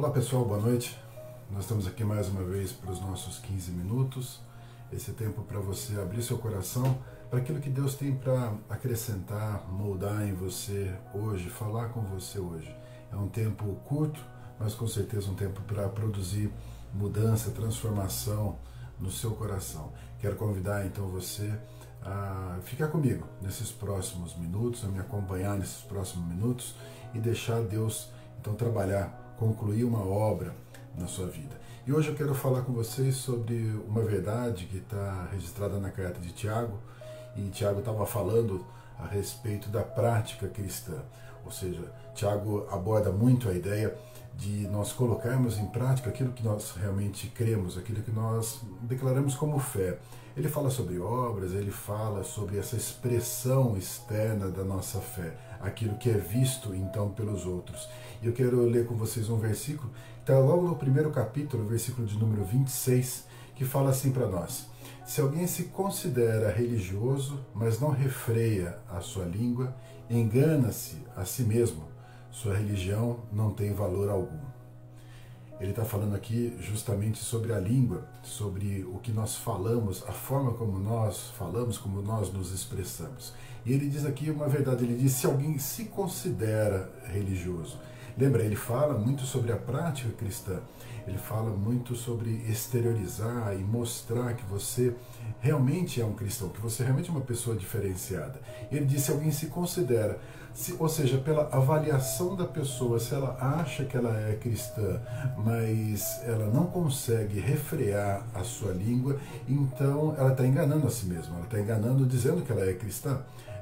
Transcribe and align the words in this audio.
Olá 0.00 0.08
pessoal, 0.08 0.46
boa 0.46 0.58
noite. 0.58 0.98
Nós 1.50 1.64
estamos 1.64 1.86
aqui 1.86 2.02
mais 2.02 2.26
uma 2.26 2.42
vez 2.42 2.72
para 2.72 2.90
os 2.90 2.98
nossos 3.02 3.38
15 3.40 3.70
minutos. 3.70 4.40
Esse 4.90 5.12
tempo 5.12 5.42
para 5.42 5.60
você 5.60 6.00
abrir 6.00 6.22
seu 6.22 6.38
coração 6.38 6.98
para 7.28 7.38
aquilo 7.38 7.60
que 7.60 7.68
Deus 7.68 7.96
tem 7.96 8.16
para 8.16 8.54
acrescentar, 8.70 9.70
moldar 9.70 10.26
em 10.26 10.32
você 10.32 10.90
hoje, 11.12 11.50
falar 11.50 11.90
com 11.90 12.00
você 12.00 12.38
hoje. 12.38 12.74
É 13.12 13.16
um 13.16 13.28
tempo 13.28 13.74
curto, 13.84 14.18
mas 14.58 14.74
com 14.74 14.88
certeza 14.88 15.30
um 15.30 15.34
tempo 15.34 15.60
para 15.64 15.86
produzir 15.90 16.50
mudança, 16.94 17.50
transformação 17.50 18.58
no 18.98 19.10
seu 19.10 19.32
coração. 19.32 19.92
Quero 20.18 20.36
convidar 20.36 20.86
então 20.86 21.08
você 21.08 21.52
a 22.00 22.58
ficar 22.62 22.88
comigo 22.88 23.26
nesses 23.42 23.70
próximos 23.70 24.34
minutos, 24.34 24.82
a 24.82 24.88
me 24.88 24.98
acompanhar 24.98 25.58
nesses 25.58 25.82
próximos 25.82 26.26
minutos 26.26 26.74
e 27.12 27.18
deixar 27.18 27.60
Deus 27.60 28.08
então 28.40 28.54
trabalhar, 28.54 29.29
concluir 29.40 29.84
uma 29.84 30.04
obra 30.04 30.54
na 30.94 31.06
sua 31.06 31.26
vida. 31.26 31.58
E 31.86 31.92
hoje 31.94 32.10
eu 32.10 32.14
quero 32.14 32.34
falar 32.34 32.60
com 32.60 32.74
vocês 32.74 33.16
sobre 33.16 33.74
uma 33.88 34.02
verdade 34.02 34.66
que 34.66 34.76
está 34.76 35.28
registrada 35.32 35.78
na 35.78 35.90
carta 35.90 36.20
de 36.20 36.30
Tiago, 36.30 36.78
e 37.34 37.48
Tiago 37.48 37.78
estava 37.78 38.04
falando 38.04 38.62
a 38.98 39.06
respeito 39.06 39.70
da 39.70 39.82
prática 39.82 40.46
cristã. 40.46 41.02
Ou 41.42 41.50
seja, 41.50 41.90
Tiago 42.14 42.68
aborda 42.70 43.10
muito 43.10 43.48
a 43.48 43.54
ideia 43.54 43.96
de 44.36 44.68
nós 44.68 44.92
colocarmos 44.92 45.58
em 45.58 45.66
prática 45.68 46.10
aquilo 46.10 46.32
que 46.32 46.44
nós 46.44 46.72
realmente 46.72 47.28
cremos, 47.28 47.78
aquilo 47.78 48.02
que 48.02 48.10
nós 48.10 48.60
declaramos 48.82 49.34
como 49.34 49.58
fé. 49.58 49.98
Ele 50.36 50.48
fala 50.48 50.68
sobre 50.68 50.98
obras, 50.98 51.52
ele 51.52 51.70
fala 51.70 52.22
sobre 52.24 52.58
essa 52.58 52.76
expressão 52.76 53.74
externa 53.76 54.48
da 54.48 54.64
nossa 54.64 55.00
fé, 55.00 55.34
aquilo 55.60 55.96
que 55.96 56.10
é 56.10 56.16
visto 56.16 56.74
então 56.74 57.10
pelos 57.10 57.46
outros. 57.46 57.88
E 58.22 58.26
eu 58.26 58.32
quero 58.32 58.64
ler 58.64 58.86
com 58.86 58.96
vocês 58.96 59.28
um 59.28 59.38
versículo 59.38 59.90
está 60.20 60.38
logo 60.38 60.68
no 60.68 60.76
primeiro 60.76 61.10
capítulo, 61.10 61.64
versículo 61.64 62.06
de 62.06 62.16
número 62.16 62.44
26, 62.44 63.26
que 63.54 63.64
fala 63.64 63.90
assim 63.90 64.12
para 64.12 64.28
nós: 64.28 64.66
Se 65.04 65.20
alguém 65.20 65.46
se 65.46 65.64
considera 65.64 66.52
religioso, 66.52 67.44
mas 67.54 67.80
não 67.80 67.90
refreia 67.90 68.78
a 68.88 69.00
sua 69.00 69.24
língua, 69.24 69.74
engana-se 70.08 70.98
a 71.16 71.24
si 71.24 71.42
mesmo 71.42 71.90
sua 72.30 72.56
religião 72.56 73.20
não 73.32 73.50
tem 73.50 73.72
valor 73.72 74.08
algum. 74.08 74.59
Ele 75.60 75.70
está 75.70 75.84
falando 75.84 76.16
aqui 76.16 76.56
justamente 76.58 77.18
sobre 77.18 77.52
a 77.52 77.60
língua, 77.60 78.08
sobre 78.22 78.82
o 78.84 78.98
que 78.98 79.12
nós 79.12 79.36
falamos, 79.36 80.02
a 80.08 80.12
forma 80.12 80.54
como 80.54 80.78
nós 80.78 81.30
falamos, 81.36 81.76
como 81.76 82.00
nós 82.00 82.32
nos 82.32 82.50
expressamos. 82.50 83.34
E 83.66 83.72
ele 83.74 83.86
diz 83.88 84.06
aqui 84.06 84.30
uma 84.30 84.48
verdade: 84.48 84.84
ele 84.84 84.96
diz, 84.96 85.12
se 85.12 85.26
alguém 85.26 85.58
se 85.58 85.84
considera 85.84 86.90
religioso. 87.06 87.78
Lembra, 88.16 88.42
ele 88.42 88.56
fala 88.56 88.98
muito 88.98 89.22
sobre 89.22 89.52
a 89.52 89.56
prática 89.56 90.10
cristã, 90.12 90.60
ele 91.06 91.18
fala 91.18 91.50
muito 91.50 91.94
sobre 91.94 92.30
exteriorizar 92.50 93.54
e 93.54 93.62
mostrar 93.62 94.34
que 94.34 94.44
você 94.46 94.94
realmente 95.40 96.00
é 96.00 96.04
um 96.04 96.14
cristão, 96.14 96.48
que 96.48 96.60
você 96.60 96.82
realmente 96.82 97.08
é 97.08 97.12
uma 97.12 97.20
pessoa 97.20 97.54
diferenciada. 97.54 98.40
Ele 98.72 98.86
diz: 98.86 99.02
se 99.02 99.10
alguém 99.10 99.30
se 99.30 99.46
considera 99.46 100.18
se, 100.54 100.74
ou 100.78 100.88
seja, 100.88 101.18
pela 101.18 101.48
avaliação 101.52 102.36
da 102.36 102.44
pessoa, 102.44 102.98
se 102.98 103.14
ela 103.14 103.36
acha 103.40 103.84
que 103.84 103.96
ela 103.96 104.14
é 104.28 104.34
cristã, 104.34 105.00
mas 105.36 106.20
ela 106.24 106.46
não 106.46 106.66
consegue 106.66 107.40
refrear 107.40 108.22
a 108.34 108.42
sua 108.44 108.72
língua, 108.72 109.16
então 109.48 110.14
ela 110.18 110.32
está 110.32 110.46
enganando 110.46 110.86
a 110.86 110.90
si 110.90 111.06
mesma, 111.06 111.36
ela 111.36 111.44
está 111.44 111.60
enganando 111.60 112.04
dizendo 112.06 112.42
que 112.42 112.52
ela 112.52 112.68
é 112.68 112.72
cristã 112.74 113.18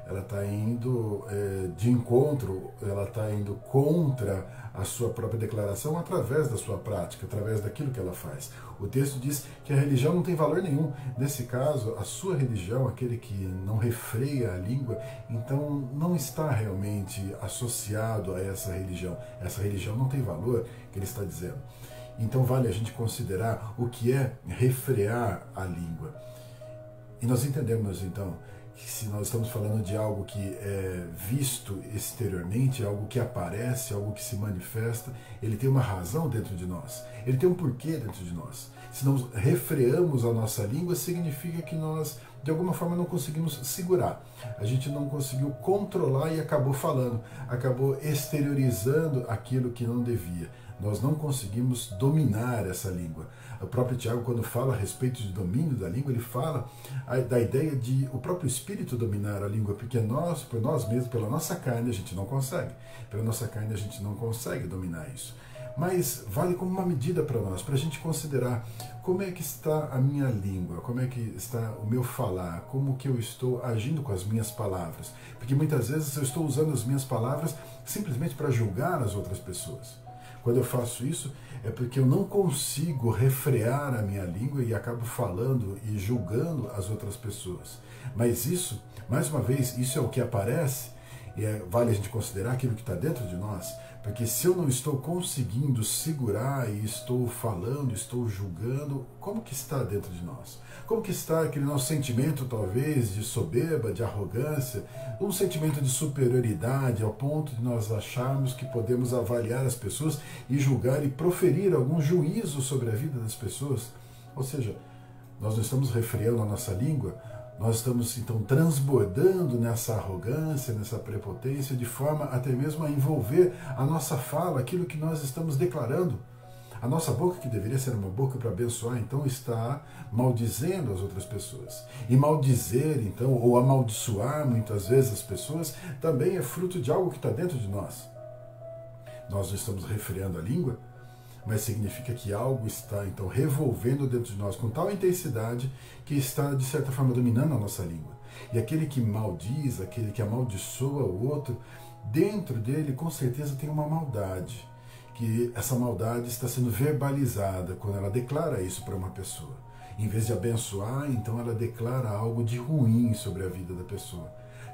ela 0.09 0.21
está 0.21 0.43
indo 0.43 1.23
é, 1.29 1.67
de 1.77 1.91
encontro, 1.91 2.71
ela 2.81 3.03
está 3.03 3.29
indo 3.31 3.53
contra 3.71 4.69
a 4.73 4.83
sua 4.83 5.09
própria 5.09 5.39
declaração 5.39 5.99
através 5.99 6.47
da 6.49 6.57
sua 6.57 6.77
prática, 6.79 7.27
através 7.27 7.61
daquilo 7.61 7.91
que 7.91 7.99
ela 7.99 8.13
faz. 8.13 8.51
O 8.79 8.87
texto 8.87 9.19
diz 9.19 9.45
que 9.63 9.71
a 9.71 9.75
religião 9.75 10.15
não 10.15 10.23
tem 10.23 10.33
valor 10.33 10.63
nenhum. 10.63 10.91
Nesse 11.15 11.43
caso, 11.43 11.93
a 11.99 12.03
sua 12.03 12.35
religião, 12.35 12.87
aquele 12.87 13.17
que 13.17 13.35
não 13.35 13.77
refreia 13.77 14.53
a 14.53 14.57
língua, 14.57 14.97
então 15.29 15.87
não 15.93 16.15
está 16.15 16.49
realmente 16.49 17.35
associado 17.39 18.33
a 18.33 18.41
essa 18.41 18.71
religião. 18.73 19.15
Essa 19.39 19.61
religião 19.61 19.95
não 19.95 20.07
tem 20.07 20.23
valor, 20.23 20.65
que 20.91 20.97
ele 20.97 21.05
está 21.05 21.23
dizendo. 21.23 21.59
Então 22.17 22.43
vale 22.43 22.67
a 22.67 22.71
gente 22.71 22.91
considerar 22.93 23.75
o 23.77 23.87
que 23.87 24.11
é 24.11 24.33
refrear 24.47 25.47
a 25.55 25.65
língua. 25.65 26.15
E 27.21 27.27
nós 27.27 27.45
entendemos 27.45 28.01
então 28.01 28.37
se 28.85 29.05
nós 29.05 29.27
estamos 29.27 29.49
falando 29.49 29.83
de 29.83 29.95
algo 29.95 30.23
que 30.23 30.39
é 30.39 31.05
visto 31.29 31.79
exteriormente, 31.93 32.83
algo 32.83 33.07
que 33.07 33.19
aparece, 33.19 33.93
algo 33.93 34.11
que 34.13 34.23
se 34.23 34.35
manifesta, 34.35 35.11
ele 35.41 35.57
tem 35.57 35.69
uma 35.69 35.81
razão 35.81 36.29
dentro 36.29 36.55
de 36.55 36.65
nós, 36.65 37.03
ele 37.25 37.37
tem 37.37 37.47
um 37.47 37.53
porquê 37.53 37.97
dentro 37.97 38.23
de 38.23 38.33
nós. 38.33 38.71
Se 38.91 39.05
nós 39.05 39.25
refreamos 39.33 40.25
a 40.25 40.33
nossa 40.33 40.63
língua, 40.63 40.95
significa 40.95 41.61
que 41.61 41.75
nós, 41.75 42.19
de 42.43 42.49
alguma 42.49 42.73
forma, 42.73 42.95
não 42.95 43.05
conseguimos 43.05 43.59
segurar. 43.63 44.23
A 44.57 44.65
gente 44.65 44.89
não 44.89 45.07
conseguiu 45.07 45.51
controlar 45.51 46.33
e 46.33 46.39
acabou 46.39 46.73
falando, 46.73 47.21
acabou 47.47 47.97
exteriorizando 48.01 49.25
aquilo 49.29 49.71
que 49.71 49.85
não 49.85 50.01
devia. 50.01 50.49
Nós 50.79 51.01
não 51.01 51.13
conseguimos 51.13 51.87
dominar 51.99 52.65
essa 52.65 52.89
língua. 52.89 53.27
O 53.61 53.67
próprio 53.67 53.97
Tiago, 53.97 54.21
quando 54.23 54.41
fala 54.41 54.73
a 54.73 54.77
respeito 54.77 55.21
de 55.21 55.33
domínio 55.33 55.75
da 55.75 55.89
língua, 55.89 56.11
ele 56.11 56.21
fala 56.21 56.69
da 57.27 57.39
ideia 57.39 57.75
de 57.75 58.09
o 58.13 58.17
próprio 58.17 58.47
Espírito 58.47 58.95
dominar 58.95 59.43
a 59.43 59.47
língua, 59.47 59.75
porque 59.75 59.99
nós, 59.99 60.43
por 60.43 60.61
nós 60.61 60.87
mesmos, 60.87 61.09
pela 61.09 61.29
nossa 61.29 61.55
carne, 61.55 61.89
a 61.89 61.93
gente 61.93 62.15
não 62.15 62.25
consegue. 62.25 62.71
Pela 63.09 63.23
nossa 63.23 63.47
carne, 63.47 63.73
a 63.73 63.77
gente 63.77 64.01
não 64.01 64.15
consegue 64.15 64.67
dominar 64.67 65.09
isso. 65.13 65.35
Mas 65.77 66.25
vale 66.27 66.55
como 66.55 66.71
uma 66.71 66.85
medida 66.85 67.23
para 67.23 67.39
nós, 67.39 67.61
para 67.61 67.73
a 67.73 67.77
gente 67.77 67.99
considerar 67.99 68.67
como 69.01 69.21
é 69.21 69.31
que 69.31 69.41
está 69.41 69.89
a 69.91 69.97
minha 69.97 70.27
língua, 70.27 70.81
como 70.81 70.99
é 70.99 71.07
que 71.07 71.21
está 71.37 71.71
o 71.81 71.85
meu 71.85 72.03
falar, 72.03 72.61
como 72.69 72.97
que 72.97 73.07
eu 73.07 73.17
estou 73.17 73.63
agindo 73.63 74.01
com 74.01 74.11
as 74.11 74.23
minhas 74.23 74.51
palavras. 74.51 75.11
Porque 75.37 75.55
muitas 75.55 75.89
vezes 75.89 76.15
eu 76.15 76.23
estou 76.23 76.45
usando 76.45 76.73
as 76.73 76.83
minhas 76.83 77.03
palavras 77.03 77.55
simplesmente 77.85 78.35
para 78.35 78.49
julgar 78.49 79.01
as 79.01 79.15
outras 79.15 79.39
pessoas. 79.39 79.97
Quando 80.43 80.57
eu 80.57 80.63
faço 80.63 81.05
isso, 81.05 81.33
é 81.63 81.69
porque 81.69 81.99
eu 81.99 82.05
não 82.05 82.23
consigo 82.23 83.09
refrear 83.09 83.93
a 83.93 84.01
minha 84.01 84.23
língua 84.23 84.63
e 84.63 84.73
acabo 84.73 85.05
falando 85.05 85.77
e 85.85 85.97
julgando 85.97 86.69
as 86.71 86.89
outras 86.89 87.15
pessoas. 87.15 87.79
Mas 88.15 88.45
isso, 88.45 88.81
mais 89.09 89.29
uma 89.29 89.41
vez, 89.41 89.77
isso 89.77 89.97
é 89.97 90.01
o 90.01 90.09
que 90.09 90.21
aparece, 90.21 90.91
e 91.39 91.45
é, 91.45 91.63
vale 91.71 91.91
a 91.91 91.93
gente 91.93 92.09
considerar 92.09 92.51
aquilo 92.51 92.75
que 92.75 92.81
está 92.81 92.93
dentro 92.93 93.25
de 93.25 93.37
nós, 93.37 93.73
porque 94.03 94.27
se 94.27 94.45
eu 94.45 94.53
não 94.53 94.67
estou 94.67 94.97
conseguindo 94.97 95.85
segurar 95.85 96.69
e 96.69 96.83
estou 96.83 97.27
falando, 97.27 97.93
estou 97.93 98.27
julgando, 98.27 99.05
como 99.21 99.41
que 99.41 99.53
está 99.53 99.81
dentro 99.81 100.11
de 100.11 100.21
nós? 100.21 100.59
Como 100.85 101.01
que 101.01 101.11
está 101.11 101.43
aquele 101.43 101.63
nosso 101.63 101.87
sentimento, 101.87 102.43
talvez, 102.43 103.13
de 103.13 103.23
soberba, 103.23 103.93
de 103.93 104.03
arrogância, 104.03 104.83
um 105.21 105.31
sentimento 105.31 105.81
de 105.81 105.89
superioridade, 105.89 107.03
ao 107.03 107.13
ponto 107.13 107.55
de 107.55 107.61
nós 107.61 107.89
acharmos 107.89 108.53
que 108.53 108.65
podemos 108.65 109.13
avaliar 109.13 109.65
as 109.65 109.75
pessoas 109.75 110.19
e 110.49 110.59
julgar 110.59 111.05
e 111.05 111.09
proferir 111.09 111.73
algum 111.73 112.01
juízo 112.01 112.61
sobre 112.61 112.89
a 112.89 112.95
vida 112.95 113.17
das 113.17 113.35
pessoas? 113.35 113.93
Ou 114.35 114.43
seja, 114.43 114.75
nós 115.39 115.55
não 115.55 115.61
estamos 115.61 115.91
refreando 115.91 116.41
a 116.41 116.45
nossa 116.45 116.73
língua, 116.73 117.15
nós 117.59 117.75
estamos 117.75 118.17
então 118.17 118.41
transbordando 118.41 119.59
nessa 119.59 119.93
arrogância, 119.95 120.73
nessa 120.73 120.97
prepotência, 120.97 121.75
de 121.75 121.83
forma 121.83 122.23
até 122.25 122.51
mesmo 122.51 122.85
a 122.85 122.89
envolver 122.89 123.53
a 123.75 123.85
nossa 123.85 124.17
fala, 124.17 124.61
aquilo 124.61 124.85
que 124.85 124.97
nós 124.97 125.21
estamos 125.23 125.57
declarando. 125.57 126.17
A 126.81 126.87
nossa 126.87 127.11
boca, 127.11 127.39
que 127.39 127.49
deveria 127.49 127.77
ser 127.77 127.91
uma 127.91 128.07
boca 128.07 128.37
para 128.37 128.49
abençoar, 128.49 128.97
então 128.97 129.25
está 129.25 129.81
maldizendo 130.09 130.93
as 130.93 131.01
outras 131.01 131.25
pessoas. 131.25 131.83
E 132.07 132.15
maldizer, 132.15 132.99
então, 132.99 133.33
ou 133.33 133.57
amaldiçoar 133.57 134.47
muitas 134.47 134.87
vezes 134.87 135.11
as 135.11 135.21
pessoas, 135.21 135.75
também 135.99 136.37
é 136.37 136.41
fruto 136.41 136.79
de 136.79 136.89
algo 136.89 137.09
que 137.11 137.17
está 137.17 137.29
dentro 137.29 137.57
de 137.57 137.67
nós. 137.67 138.09
Nós 139.29 139.49
não 139.49 139.55
estamos 139.55 139.83
refreando 139.83 140.39
a 140.39 140.41
língua, 140.41 140.79
mas 141.49 141.61
significa 141.61 142.13
que 142.13 142.31
algo 142.31 142.67
está, 142.67 143.07
então, 143.07 143.27
revolvendo 143.27 144.05
dentro 144.05 144.31
de 144.31 144.37
nós 144.37 144.55
com 144.55 144.69
tal 144.69 144.91
intensidade 144.91 145.69
que 146.05 146.13
está, 146.13 146.53
de 146.53 146.63
certa 146.63 146.91
forma, 146.91 147.11
dominando 147.11 147.55
a 147.55 147.57
nossa 147.57 147.81
língua. 147.81 148.13
E 148.53 148.59
aquele 148.59 148.85
que 148.85 149.01
maldiz, 149.01 149.81
aquele 149.81 150.11
que 150.11 150.21
amaldiçoa 150.21 151.03
o 151.03 151.27
outro, 151.27 151.57
dentro 152.05 152.59
dele, 152.59 152.93
com 152.93 153.09
certeza, 153.09 153.55
tem 153.55 153.67
uma 153.67 153.87
maldade 153.87 154.63
que 155.15 155.51
essa 155.55 155.75
maldade 155.75 156.27
está 156.27 156.47
sendo 156.47 156.69
verbalizada 156.69 157.75
quando 157.75 157.97
ela 157.97 158.11
declara 158.11 158.61
isso 158.61 158.85
para 158.85 158.95
uma 158.95 159.09
pessoa. 159.09 159.57
Em 159.97 160.07
vez 160.07 160.27
de 160.27 160.33
abençoar, 160.33 161.09
então 161.09 161.39
ela 161.39 161.53
declara 161.53 162.09
algo 162.09 162.43
de 162.43 162.57
ruim 162.57 163.15
sobre 163.15 163.43
a 163.43 163.49
vida 163.49 163.73
da 163.73 163.83
pessoa. 163.83 164.31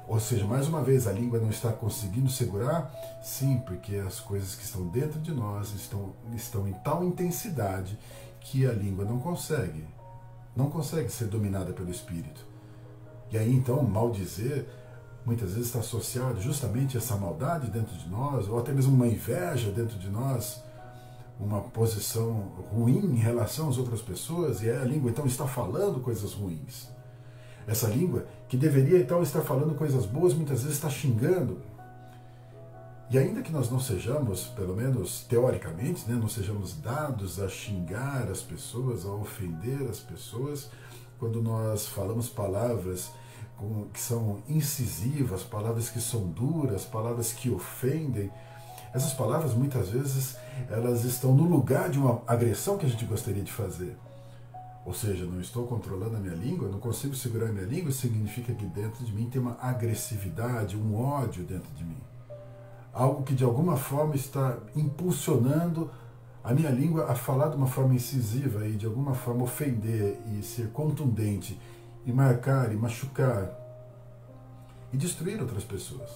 Ou 0.08 0.20
seja, 0.20 0.46
mais 0.46 0.68
uma 0.68 0.82
vez, 0.82 1.06
a 1.06 1.12
língua 1.12 1.40
não 1.40 1.50
está 1.50 1.72
conseguindo 1.72 2.30
segurar? 2.30 2.92
Sim, 3.22 3.58
porque 3.66 3.96
as 3.96 4.20
coisas 4.20 4.54
que 4.54 4.62
estão 4.62 4.86
dentro 4.86 5.20
de 5.20 5.32
nós 5.32 5.74
estão, 5.74 6.12
estão 6.34 6.68
em 6.68 6.72
tal 6.72 7.04
intensidade 7.04 7.98
que 8.40 8.64
a 8.64 8.72
língua 8.72 9.04
não 9.04 9.18
consegue, 9.18 9.84
não 10.54 10.70
consegue 10.70 11.10
ser 11.10 11.24
dominada 11.24 11.72
pelo 11.72 11.90
Espírito. 11.90 12.46
E 13.32 13.36
aí 13.36 13.52
então, 13.52 13.82
maldizer 13.82 14.66
muitas 15.24 15.50
vezes 15.50 15.66
está 15.66 15.80
associado 15.80 16.40
justamente 16.40 16.96
a 16.96 17.00
essa 17.00 17.16
maldade 17.16 17.68
dentro 17.68 17.96
de 17.96 18.08
nós, 18.08 18.48
ou 18.48 18.60
até 18.60 18.72
mesmo 18.72 18.94
uma 18.94 19.08
inveja 19.08 19.72
dentro 19.72 19.98
de 19.98 20.08
nós, 20.08 20.62
uma 21.40 21.60
posição 21.60 22.52
ruim 22.72 23.04
em 23.12 23.18
relação 23.18 23.68
às 23.68 23.76
outras 23.76 24.00
pessoas 24.00 24.62
e 24.62 24.70
a 24.70 24.84
língua 24.84 25.10
então 25.10 25.26
está 25.26 25.46
falando 25.46 26.00
coisas 26.00 26.32
ruins. 26.32 26.88
Essa 27.66 27.88
língua 27.88 28.24
que 28.48 28.56
deveria 28.56 28.98
então 28.98 29.22
estar 29.22 29.42
falando 29.42 29.74
coisas 29.74 30.06
boas, 30.06 30.34
muitas 30.34 30.62
vezes 30.62 30.76
está 30.76 30.88
xingando. 30.88 31.60
E 33.08 33.18
ainda 33.18 33.40
que 33.40 33.52
nós 33.52 33.70
não 33.70 33.78
sejamos, 33.78 34.46
pelo 34.48 34.74
menos 34.74 35.24
teoricamente, 35.28 36.08
né, 36.10 36.16
não 36.20 36.28
sejamos 36.28 36.74
dados 36.80 37.40
a 37.40 37.48
xingar 37.48 38.28
as 38.30 38.40
pessoas, 38.40 39.06
a 39.06 39.12
ofender 39.12 39.88
as 39.88 40.00
pessoas, 40.00 40.68
quando 41.18 41.40
nós 41.40 41.86
falamos 41.86 42.28
palavras 42.28 43.10
que 43.92 44.00
são 44.00 44.42
incisivas, 44.48 45.42
palavras 45.42 45.88
que 45.88 46.00
são 46.00 46.26
duras, 46.28 46.84
palavras 46.84 47.32
que 47.32 47.48
ofendem, 47.48 48.30
essas 48.92 49.12
palavras 49.12 49.54
muitas 49.54 49.90
vezes 49.90 50.36
elas 50.70 51.04
estão 51.04 51.34
no 51.34 51.44
lugar 51.44 51.90
de 51.90 51.98
uma 51.98 52.22
agressão 52.26 52.76
que 52.76 52.86
a 52.86 52.88
gente 52.88 53.04
gostaria 53.04 53.42
de 53.42 53.52
fazer. 53.52 53.96
Ou 54.86 54.94
seja, 54.94 55.26
não 55.26 55.40
estou 55.40 55.66
controlando 55.66 56.16
a 56.16 56.20
minha 56.20 56.36
língua, 56.36 56.68
não 56.68 56.78
consigo 56.78 57.12
segurar 57.12 57.48
a 57.48 57.52
minha 57.52 57.66
língua, 57.66 57.90
significa 57.90 58.54
que 58.54 58.64
dentro 58.66 59.04
de 59.04 59.12
mim 59.12 59.28
tem 59.28 59.42
uma 59.42 59.58
agressividade, 59.60 60.76
um 60.76 60.96
ódio 60.96 61.42
dentro 61.42 61.68
de 61.74 61.84
mim. 61.84 61.98
Algo 62.92 63.24
que 63.24 63.34
de 63.34 63.42
alguma 63.42 63.76
forma 63.76 64.14
está 64.14 64.56
impulsionando 64.76 65.90
a 66.42 66.54
minha 66.54 66.70
língua 66.70 67.10
a 67.10 67.16
falar 67.16 67.48
de 67.48 67.56
uma 67.56 67.66
forma 67.66 67.96
incisiva 67.96 68.64
e 68.68 68.76
de 68.76 68.86
alguma 68.86 69.12
forma 69.12 69.42
ofender 69.42 70.20
e 70.32 70.42
ser 70.44 70.68
contundente 70.68 71.60
e 72.06 72.12
marcar 72.12 72.72
e 72.72 72.76
machucar 72.76 73.50
e 74.92 74.96
destruir 74.96 75.40
outras 75.40 75.64
pessoas. 75.64 76.10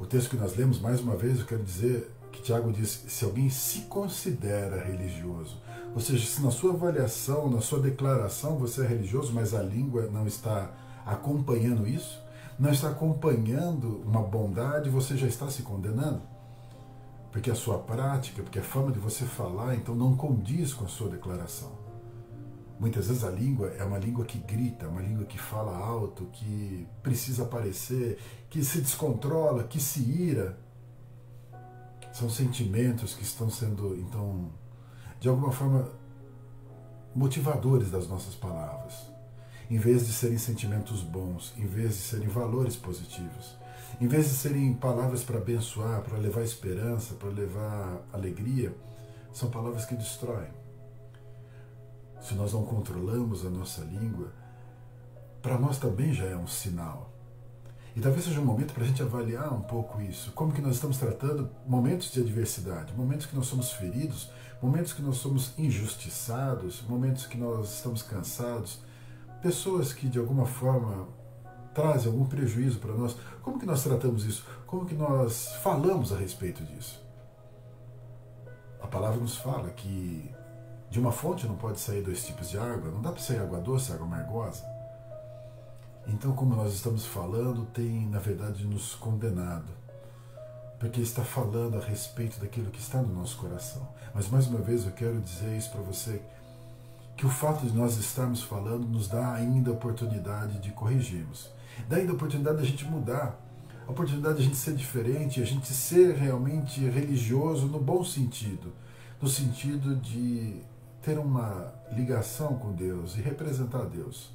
O 0.00 0.04
texto 0.04 0.30
que 0.30 0.36
nós 0.36 0.56
lemos, 0.56 0.80
mais 0.80 1.00
uma 1.00 1.14
vez, 1.14 1.38
eu 1.38 1.46
quero 1.46 1.62
dizer 1.62 2.10
que 2.32 2.42
Tiago 2.42 2.72
diz: 2.72 3.04
se 3.06 3.24
alguém 3.24 3.48
se 3.50 3.82
considera 3.82 4.82
religioso, 4.82 5.60
ou 5.94 6.00
seja, 6.00 6.26
se 6.26 6.42
na 6.42 6.50
sua 6.50 6.72
avaliação, 6.72 7.50
na 7.50 7.60
sua 7.60 7.78
declaração 7.78 8.56
você 8.56 8.82
é 8.82 8.86
religioso, 8.86 9.32
mas 9.32 9.54
a 9.54 9.62
língua 9.62 10.08
não 10.10 10.26
está 10.26 10.72
acompanhando 11.04 11.86
isso, 11.86 12.20
não 12.58 12.70
está 12.70 12.88
acompanhando 12.88 14.02
uma 14.06 14.22
bondade, 14.22 14.88
você 14.88 15.16
já 15.16 15.26
está 15.26 15.50
se 15.50 15.62
condenando. 15.62 16.22
Porque 17.30 17.50
a 17.50 17.54
sua 17.54 17.78
prática, 17.78 18.42
porque 18.42 18.58
a 18.58 18.62
forma 18.62 18.92
de 18.92 18.98
você 18.98 19.24
falar, 19.24 19.74
então 19.74 19.94
não 19.94 20.16
condiz 20.16 20.74
com 20.74 20.84
a 20.84 20.88
sua 20.88 21.08
declaração. 21.08 21.72
Muitas 22.78 23.06
vezes 23.06 23.22
a 23.22 23.30
língua 23.30 23.68
é 23.78 23.84
uma 23.84 23.98
língua 23.98 24.24
que 24.24 24.38
grita, 24.38 24.88
uma 24.88 25.00
língua 25.00 25.24
que 25.24 25.38
fala 25.38 25.76
alto, 25.76 26.26
que 26.32 26.86
precisa 27.02 27.44
aparecer, 27.44 28.18
que 28.50 28.64
se 28.64 28.80
descontrola, 28.80 29.64
que 29.64 29.80
se 29.80 30.00
ira. 30.00 30.58
São 32.12 32.28
sentimentos 32.28 33.14
que 33.14 33.22
estão 33.22 33.50
sendo, 33.50 33.96
então, 33.96 34.50
de 35.18 35.28
alguma 35.28 35.50
forma, 35.50 35.88
motivadores 37.14 37.90
das 37.90 38.06
nossas 38.06 38.34
palavras. 38.34 39.10
Em 39.70 39.78
vez 39.78 40.06
de 40.06 40.12
serem 40.12 40.38
sentimentos 40.38 41.02
bons, 41.02 41.54
em 41.56 41.66
vez 41.66 41.90
de 41.90 42.02
serem 42.02 42.28
valores 42.28 42.76
positivos, 42.76 43.56
em 44.00 44.06
vez 44.06 44.28
de 44.28 44.34
serem 44.34 44.74
palavras 44.74 45.22
para 45.24 45.38
abençoar, 45.38 46.02
para 46.02 46.18
levar 46.18 46.42
esperança, 46.42 47.14
para 47.14 47.30
levar 47.30 48.02
alegria, 48.12 48.76
são 49.32 49.50
palavras 49.50 49.86
que 49.86 49.94
destroem 49.94 50.62
se 52.22 52.34
nós 52.34 52.52
não 52.52 52.64
controlamos 52.64 53.44
a 53.44 53.50
nossa 53.50 53.82
língua, 53.82 54.32
para 55.42 55.58
nós 55.58 55.78
também 55.78 56.12
já 56.12 56.24
é 56.26 56.36
um 56.36 56.46
sinal. 56.46 57.11
E 57.94 58.00
talvez 58.00 58.24
seja 58.24 58.40
um 58.40 58.44
momento 58.44 58.72
para 58.72 58.84
a 58.84 58.86
gente 58.86 59.02
avaliar 59.02 59.52
um 59.52 59.60
pouco 59.60 60.00
isso. 60.00 60.32
Como 60.32 60.52
que 60.52 60.62
nós 60.62 60.76
estamos 60.76 60.96
tratando 60.96 61.50
momentos 61.66 62.10
de 62.10 62.20
adversidade, 62.20 62.94
momentos 62.96 63.26
que 63.26 63.36
nós 63.36 63.46
somos 63.46 63.72
feridos, 63.72 64.30
momentos 64.62 64.92
que 64.94 65.02
nós 65.02 65.18
somos 65.18 65.52
injustiçados, 65.58 66.82
momentos 66.88 67.26
que 67.26 67.36
nós 67.36 67.74
estamos 67.74 68.02
cansados, 68.02 68.80
pessoas 69.42 69.92
que 69.92 70.08
de 70.08 70.18
alguma 70.18 70.46
forma 70.46 71.06
trazem 71.74 72.10
algum 72.10 72.24
prejuízo 72.24 72.78
para 72.78 72.94
nós. 72.94 73.14
Como 73.42 73.58
que 73.58 73.66
nós 73.66 73.82
tratamos 73.82 74.24
isso? 74.24 74.46
Como 74.66 74.86
que 74.86 74.94
nós 74.94 75.48
falamos 75.62 76.12
a 76.12 76.16
respeito 76.16 76.64
disso? 76.64 77.02
A 78.80 78.86
palavra 78.86 79.20
nos 79.20 79.36
fala 79.36 79.68
que 79.70 80.30
de 80.90 80.98
uma 80.98 81.12
fonte 81.12 81.46
não 81.46 81.56
pode 81.56 81.78
sair 81.80 82.02
dois 82.02 82.24
tipos 82.24 82.48
de 82.50 82.58
água, 82.58 82.90
não 82.90 83.02
dá 83.02 83.10
para 83.10 83.20
sair 83.20 83.38
água 83.38 83.58
doce 83.58 83.92
água 83.92 84.06
amargosa. 84.06 84.71
Então, 86.06 86.32
como 86.32 86.56
nós 86.56 86.74
estamos 86.74 87.06
falando, 87.06 87.64
tem, 87.66 88.06
na 88.08 88.18
verdade, 88.18 88.64
nos 88.66 88.94
condenado. 88.94 89.68
Porque 90.78 91.00
está 91.00 91.22
falando 91.22 91.78
a 91.78 91.80
respeito 91.80 92.40
daquilo 92.40 92.70
que 92.70 92.80
está 92.80 93.00
no 93.00 93.14
nosso 93.14 93.36
coração. 93.36 93.88
Mas, 94.12 94.28
mais 94.28 94.48
uma 94.48 94.58
vez, 94.58 94.84
eu 94.84 94.90
quero 94.92 95.20
dizer 95.20 95.56
isso 95.56 95.70
para 95.70 95.80
você: 95.80 96.20
que 97.16 97.24
o 97.24 97.30
fato 97.30 97.64
de 97.64 97.72
nós 97.72 97.96
estarmos 97.96 98.42
falando 98.42 98.86
nos 98.86 99.06
dá 99.08 99.32
ainda 99.34 99.70
a 99.70 99.74
oportunidade 99.74 100.58
de 100.58 100.72
corrigirmos. 100.72 101.50
Dá 101.88 101.96
ainda 101.96 102.12
a 102.12 102.14
oportunidade 102.14 102.58
de 102.58 102.64
a 102.64 102.66
gente 102.66 102.84
mudar. 102.84 103.38
A 103.86 103.90
oportunidade 103.90 104.36
de 104.36 104.42
a 104.42 104.44
gente 104.44 104.56
ser 104.56 104.74
diferente, 104.74 105.40
a 105.40 105.44
gente 105.44 105.72
ser 105.72 106.16
realmente 106.16 106.80
religioso 106.88 107.66
no 107.66 107.78
bom 107.78 108.04
sentido. 108.04 108.72
No 109.20 109.28
sentido 109.28 109.94
de 109.96 110.60
ter 111.00 111.18
uma 111.18 111.72
ligação 111.92 112.56
com 112.56 112.72
Deus 112.72 113.16
e 113.16 113.20
representar 113.20 113.84
Deus. 113.84 114.30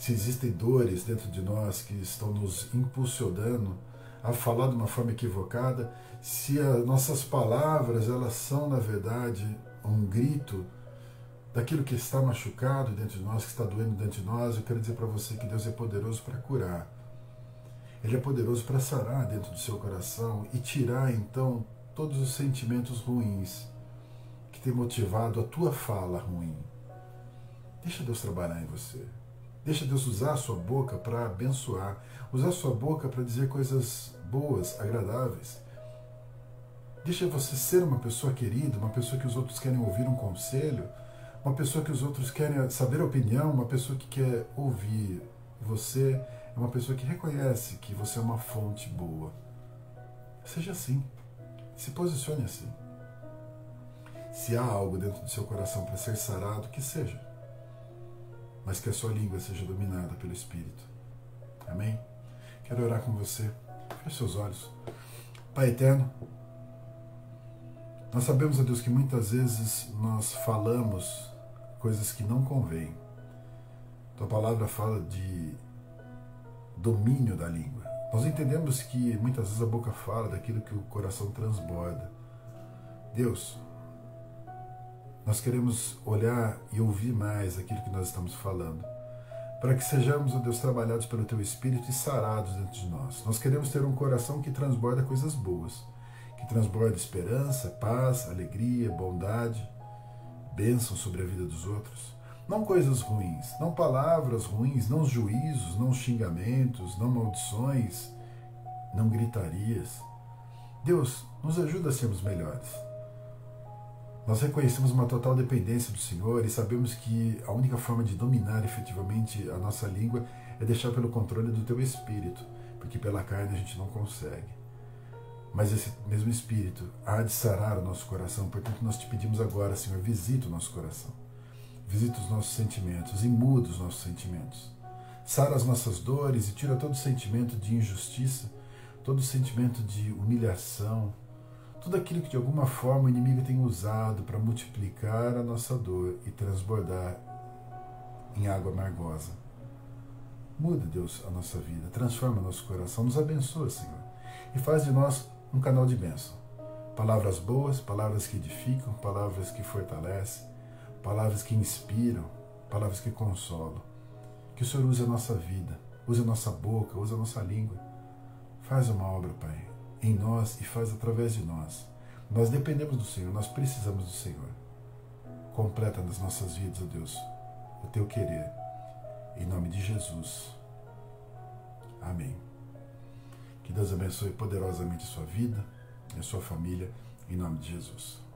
Se 0.00 0.12
existem 0.12 0.50
dores 0.50 1.04
dentro 1.04 1.30
de 1.30 1.42
nós 1.42 1.82
que 1.82 1.92
estão 1.92 2.32
nos 2.32 2.74
impulsionando 2.74 3.76
a 4.22 4.32
falar 4.32 4.68
de 4.68 4.74
uma 4.74 4.86
forma 4.86 5.12
equivocada, 5.12 5.92
se 6.22 6.58
as 6.58 6.86
nossas 6.86 7.22
palavras 7.22 8.08
elas 8.08 8.32
são 8.32 8.66
na 8.66 8.78
verdade 8.78 9.44
um 9.84 10.06
grito 10.06 10.64
daquilo 11.52 11.84
que 11.84 11.94
está 11.94 12.22
machucado 12.22 12.92
dentro 12.92 13.18
de 13.18 13.22
nós, 13.22 13.44
que 13.44 13.50
está 13.50 13.64
doendo 13.64 13.94
dentro 13.94 14.22
de 14.22 14.26
nós, 14.26 14.56
eu 14.56 14.62
quero 14.62 14.80
dizer 14.80 14.94
para 14.94 15.04
você 15.04 15.34
que 15.34 15.46
Deus 15.46 15.66
é 15.66 15.70
poderoso 15.70 16.22
para 16.22 16.38
curar. 16.38 16.90
Ele 18.02 18.16
é 18.16 18.20
poderoso 18.20 18.64
para 18.64 18.80
sarar 18.80 19.26
dentro 19.26 19.50
do 19.50 19.58
seu 19.58 19.76
coração 19.76 20.46
e 20.54 20.58
tirar 20.60 21.12
então 21.12 21.66
todos 21.94 22.18
os 22.18 22.32
sentimentos 22.32 23.00
ruins 23.00 23.68
que 24.50 24.62
tem 24.62 24.72
motivado 24.72 25.40
a 25.40 25.44
tua 25.44 25.70
fala 25.70 26.20
ruim. 26.20 26.56
Deixa 27.82 28.02
Deus 28.02 28.22
trabalhar 28.22 28.62
em 28.62 28.66
você. 28.66 29.19
Deixa 29.64 29.84
Deus 29.84 30.06
usar 30.06 30.32
a 30.32 30.36
sua 30.36 30.56
boca 30.56 30.96
para 30.96 31.26
abençoar, 31.26 31.98
usar 32.32 32.48
a 32.48 32.52
sua 32.52 32.74
boca 32.74 33.08
para 33.08 33.22
dizer 33.22 33.48
coisas 33.48 34.14
boas, 34.30 34.80
agradáveis. 34.80 35.58
Deixa 37.04 37.26
você 37.26 37.56
ser 37.56 37.82
uma 37.82 37.98
pessoa 37.98 38.32
querida, 38.32 38.78
uma 38.78 38.90
pessoa 38.90 39.20
que 39.20 39.26
os 39.26 39.36
outros 39.36 39.58
querem 39.58 39.78
ouvir 39.78 40.06
um 40.08 40.14
conselho, 40.14 40.88
uma 41.44 41.54
pessoa 41.54 41.84
que 41.84 41.90
os 41.90 42.02
outros 42.02 42.30
querem 42.30 42.68
saber 42.70 43.00
a 43.00 43.04
opinião, 43.04 43.50
uma 43.50 43.64
pessoa 43.66 43.98
que 43.98 44.06
quer 44.06 44.46
ouvir. 44.56 45.22
Você 45.62 46.12
é 46.12 46.58
uma 46.58 46.68
pessoa 46.68 46.96
que 46.96 47.06
reconhece 47.06 47.76
que 47.76 47.94
você 47.94 48.18
é 48.18 48.22
uma 48.22 48.38
fonte 48.38 48.88
boa. 48.88 49.32
Seja 50.44 50.72
assim. 50.72 51.02
Se 51.76 51.90
posicione 51.92 52.44
assim. 52.44 52.68
Se 54.32 54.56
há 54.56 54.62
algo 54.62 54.98
dentro 54.98 55.22
do 55.22 55.30
seu 55.30 55.44
coração 55.44 55.84
para 55.84 55.96
ser 55.96 56.16
sarado, 56.16 56.68
que 56.68 56.82
seja. 56.82 57.29
Mas 58.64 58.80
que 58.80 58.88
a 58.88 58.92
sua 58.92 59.12
língua 59.12 59.40
seja 59.40 59.64
dominada 59.64 60.14
pelo 60.14 60.32
Espírito. 60.32 60.84
Amém? 61.66 61.98
Quero 62.64 62.84
orar 62.84 63.00
com 63.00 63.12
você. 63.12 63.50
Feche 64.04 64.16
seus 64.16 64.36
olhos. 64.36 64.70
Pai 65.54 65.70
eterno, 65.70 66.10
nós 68.12 68.24
sabemos, 68.24 68.58
a 68.58 68.64
Deus, 68.64 68.80
que 68.80 68.90
muitas 68.90 69.30
vezes 69.30 69.88
nós 70.00 70.32
falamos 70.44 71.30
coisas 71.78 72.12
que 72.12 72.24
não 72.24 72.44
convêm. 72.44 72.92
Tua 74.16 74.26
palavra 74.26 74.66
fala 74.66 75.00
de 75.00 75.54
domínio 76.76 77.36
da 77.36 77.48
língua. 77.48 77.84
Nós 78.12 78.24
entendemos 78.24 78.82
que 78.82 79.16
muitas 79.18 79.48
vezes 79.48 79.62
a 79.62 79.66
boca 79.66 79.92
fala 79.92 80.28
daquilo 80.28 80.60
que 80.60 80.74
o 80.74 80.82
coração 80.82 81.30
transborda. 81.30 82.10
Deus, 83.14 83.56
nós 85.30 85.40
queremos 85.40 85.96
olhar 86.04 86.58
e 86.72 86.80
ouvir 86.80 87.12
mais 87.12 87.56
aquilo 87.56 87.80
que 87.82 87.90
nós 87.90 88.08
estamos 88.08 88.34
falando, 88.34 88.84
para 89.60 89.76
que 89.76 89.84
sejamos, 89.84 90.34
ó 90.34 90.40
Deus, 90.40 90.58
trabalhados 90.58 91.06
pelo 91.06 91.24
Teu 91.24 91.40
Espírito 91.40 91.88
e 91.88 91.92
sarados 91.92 92.52
dentro 92.54 92.72
de 92.72 92.88
nós. 92.88 93.24
Nós 93.24 93.38
queremos 93.38 93.70
ter 93.70 93.84
um 93.84 93.94
coração 93.94 94.42
que 94.42 94.50
transborda 94.50 95.04
coisas 95.04 95.36
boas, 95.36 95.84
que 96.36 96.48
transborda 96.48 96.96
esperança, 96.96 97.68
paz, 97.68 98.28
alegria, 98.28 98.90
bondade, 98.90 99.64
bênção 100.56 100.96
sobre 100.96 101.22
a 101.22 101.26
vida 101.26 101.44
dos 101.44 101.64
outros. 101.64 102.12
Não 102.48 102.64
coisas 102.64 103.00
ruins, 103.00 103.54
não 103.60 103.70
palavras 103.70 104.46
ruins, 104.46 104.88
não 104.88 105.04
juízos, 105.04 105.78
não 105.78 105.94
xingamentos, 105.94 106.98
não 106.98 107.08
maldições, 107.08 108.12
não 108.92 109.08
gritarias. 109.08 110.02
Deus, 110.84 111.24
nos 111.44 111.56
ajuda 111.56 111.90
a 111.90 111.92
sermos 111.92 112.20
melhores. 112.20 112.89
Nós 114.30 114.42
reconhecemos 114.42 114.92
uma 114.92 115.06
total 115.06 115.34
dependência 115.34 115.92
do 115.92 115.98
Senhor 115.98 116.44
e 116.44 116.48
sabemos 116.48 116.94
que 116.94 117.42
a 117.44 117.50
única 117.50 117.76
forma 117.76 118.04
de 118.04 118.14
dominar 118.14 118.64
efetivamente 118.64 119.50
a 119.50 119.58
nossa 119.58 119.88
língua 119.88 120.24
é 120.60 120.64
deixar 120.64 120.92
pelo 120.92 121.08
controle 121.08 121.50
do 121.50 121.64
teu 121.64 121.80
espírito, 121.80 122.40
porque 122.78 122.96
pela 122.96 123.24
carne 123.24 123.56
a 123.56 123.58
gente 123.58 123.76
não 123.76 123.88
consegue. 123.88 124.46
mas 125.52 125.72
esse 125.72 125.90
mesmo 126.06 126.30
Espírito 126.30 126.88
há 127.04 127.24
de 127.24 127.32
sarar 127.32 127.76
o 127.78 127.82
nosso 127.82 128.06
coração. 128.06 128.48
Portanto, 128.48 128.76
nós 128.82 128.96
te 128.96 129.06
pedimos 129.06 129.40
agora, 129.40 129.74
Senhor, 129.74 129.98
visita 129.98 130.46
o 130.46 130.50
nosso 130.50 130.70
coração. 130.70 131.10
Visita 131.88 132.20
os 132.20 132.30
nossos 132.30 132.54
sentimentos 132.54 133.24
e 133.24 133.28
muda 133.28 133.68
os 133.68 133.80
nossos 133.80 134.00
sentimentos. 134.00 134.70
Sara 135.24 135.56
as 135.56 135.64
nossas 135.64 135.98
dores 135.98 136.48
e 136.48 136.52
tira 136.52 136.76
todo 136.76 136.94
sentimento 136.94 137.56
de 137.56 137.74
injustiça, 137.74 138.48
todo 139.02 139.20
sentimento 139.22 139.82
de 139.82 140.12
humilhação, 140.12 141.12
tudo 141.80 141.96
aquilo 141.96 142.20
que 142.20 142.28
de 142.28 142.36
alguma 142.36 142.66
forma 142.66 143.04
o 143.04 143.08
inimigo 143.08 143.42
tem 143.42 143.62
usado 143.64 144.22
para 144.22 144.38
multiplicar 144.38 145.36
a 145.36 145.42
nossa 145.42 145.76
dor 145.76 146.18
e 146.26 146.30
transbordar 146.30 147.16
em 148.36 148.48
água 148.48 148.70
amargosa. 148.70 149.32
Muda, 150.58 150.84
Deus, 150.86 151.24
a 151.26 151.30
nossa 151.30 151.58
vida, 151.58 151.88
transforma 151.88 152.40
nosso 152.40 152.66
coração, 152.66 153.04
nos 153.04 153.16
abençoa, 153.16 153.70
Senhor, 153.70 153.98
e 154.54 154.58
faz 154.58 154.84
de 154.84 154.92
nós 154.92 155.26
um 155.54 155.60
canal 155.60 155.86
de 155.86 155.96
bênção. 155.96 156.34
Palavras 156.94 157.38
boas, 157.38 157.80
palavras 157.80 158.26
que 158.26 158.36
edificam, 158.36 158.92
palavras 158.94 159.50
que 159.50 159.62
fortalecem, 159.62 160.46
palavras 161.02 161.42
que 161.42 161.54
inspiram, 161.54 162.24
palavras 162.68 163.00
que 163.00 163.10
consolam. 163.10 163.80
Que 164.54 164.62
o 164.62 164.66
Senhor 164.66 164.84
use 164.84 165.02
a 165.02 165.06
nossa 165.06 165.32
vida, 165.34 165.80
use 166.06 166.20
a 166.20 166.24
nossa 166.24 166.50
boca, 166.50 166.98
use 166.98 167.14
a 167.14 167.16
nossa 167.16 167.40
língua. 167.40 167.78
Faz 168.60 168.90
uma 168.90 169.06
obra, 169.06 169.32
Pai, 169.40 169.66
em 170.02 170.14
nós 170.14 170.60
e 170.60 170.64
faz 170.64 170.92
através 170.92 171.34
de 171.34 171.44
nós. 171.44 171.86
Nós 172.30 172.48
dependemos 172.48 172.96
do 172.96 173.04
Senhor, 173.04 173.32
nós 173.32 173.46
precisamos 173.48 174.04
do 174.04 174.10
Senhor. 174.10 174.48
Completa 175.54 176.02
nas 176.02 176.18
nossas 176.18 176.56
vidas, 176.56 176.80
ó 176.80 176.84
Deus, 176.86 177.16
o 177.82 177.88
teu 177.88 178.06
querer. 178.06 178.50
Em 179.36 179.46
nome 179.46 179.68
de 179.68 179.80
Jesus. 179.80 180.50
Amém. 182.00 182.36
Que 183.64 183.72
Deus 183.72 183.92
abençoe 183.92 184.30
poderosamente 184.30 185.04
a 185.04 185.06
sua 185.06 185.24
vida 185.24 185.64
e 186.16 186.20
a 186.20 186.22
sua 186.22 186.40
família, 186.40 186.90
em 187.28 187.36
nome 187.36 187.58
de 187.58 187.72
Jesus. 187.72 188.29